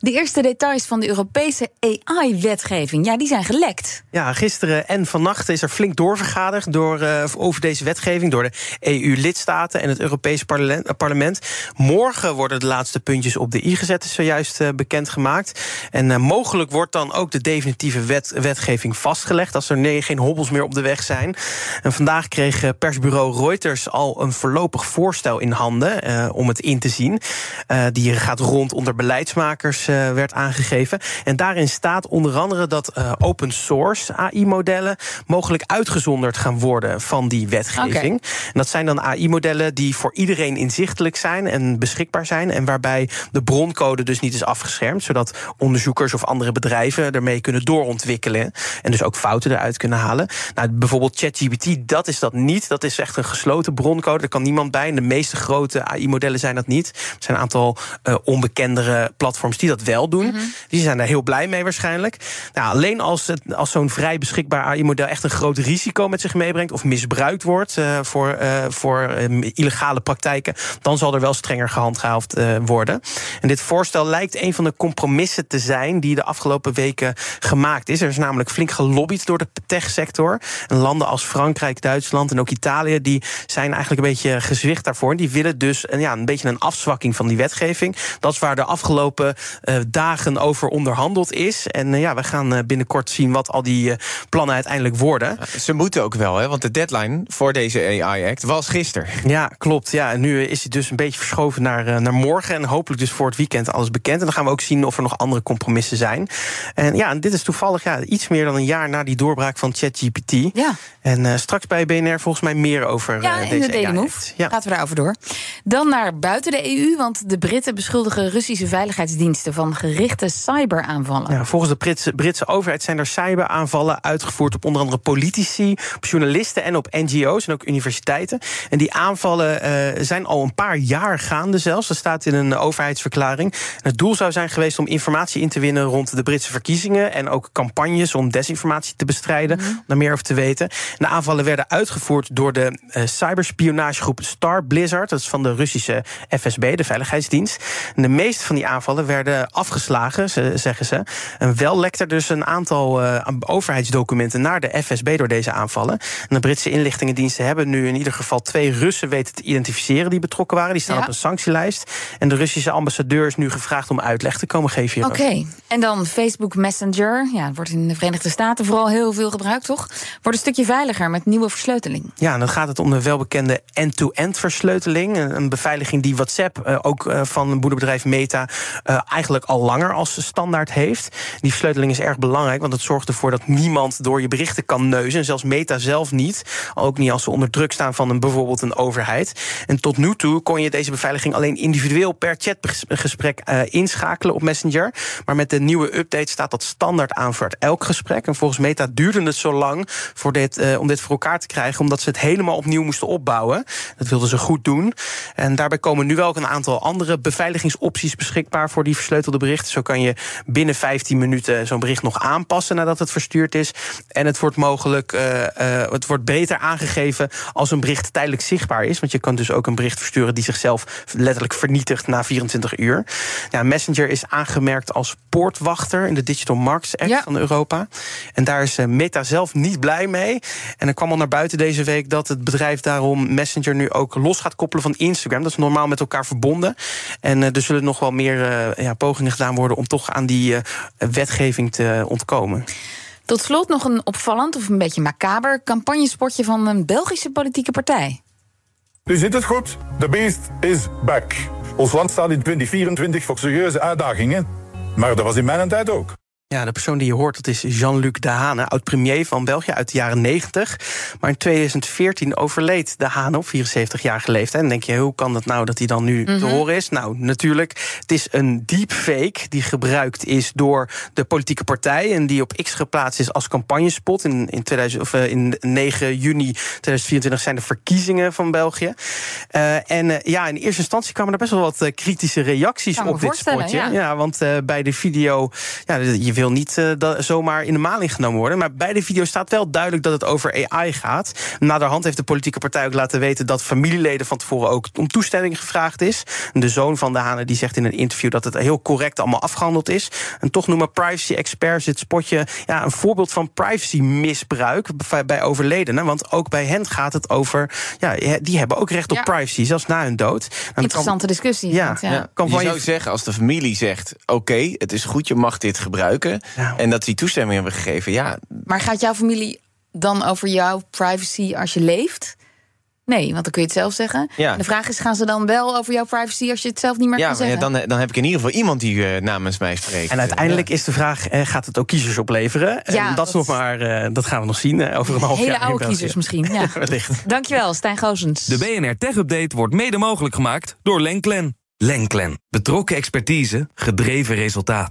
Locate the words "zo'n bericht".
211.66-212.02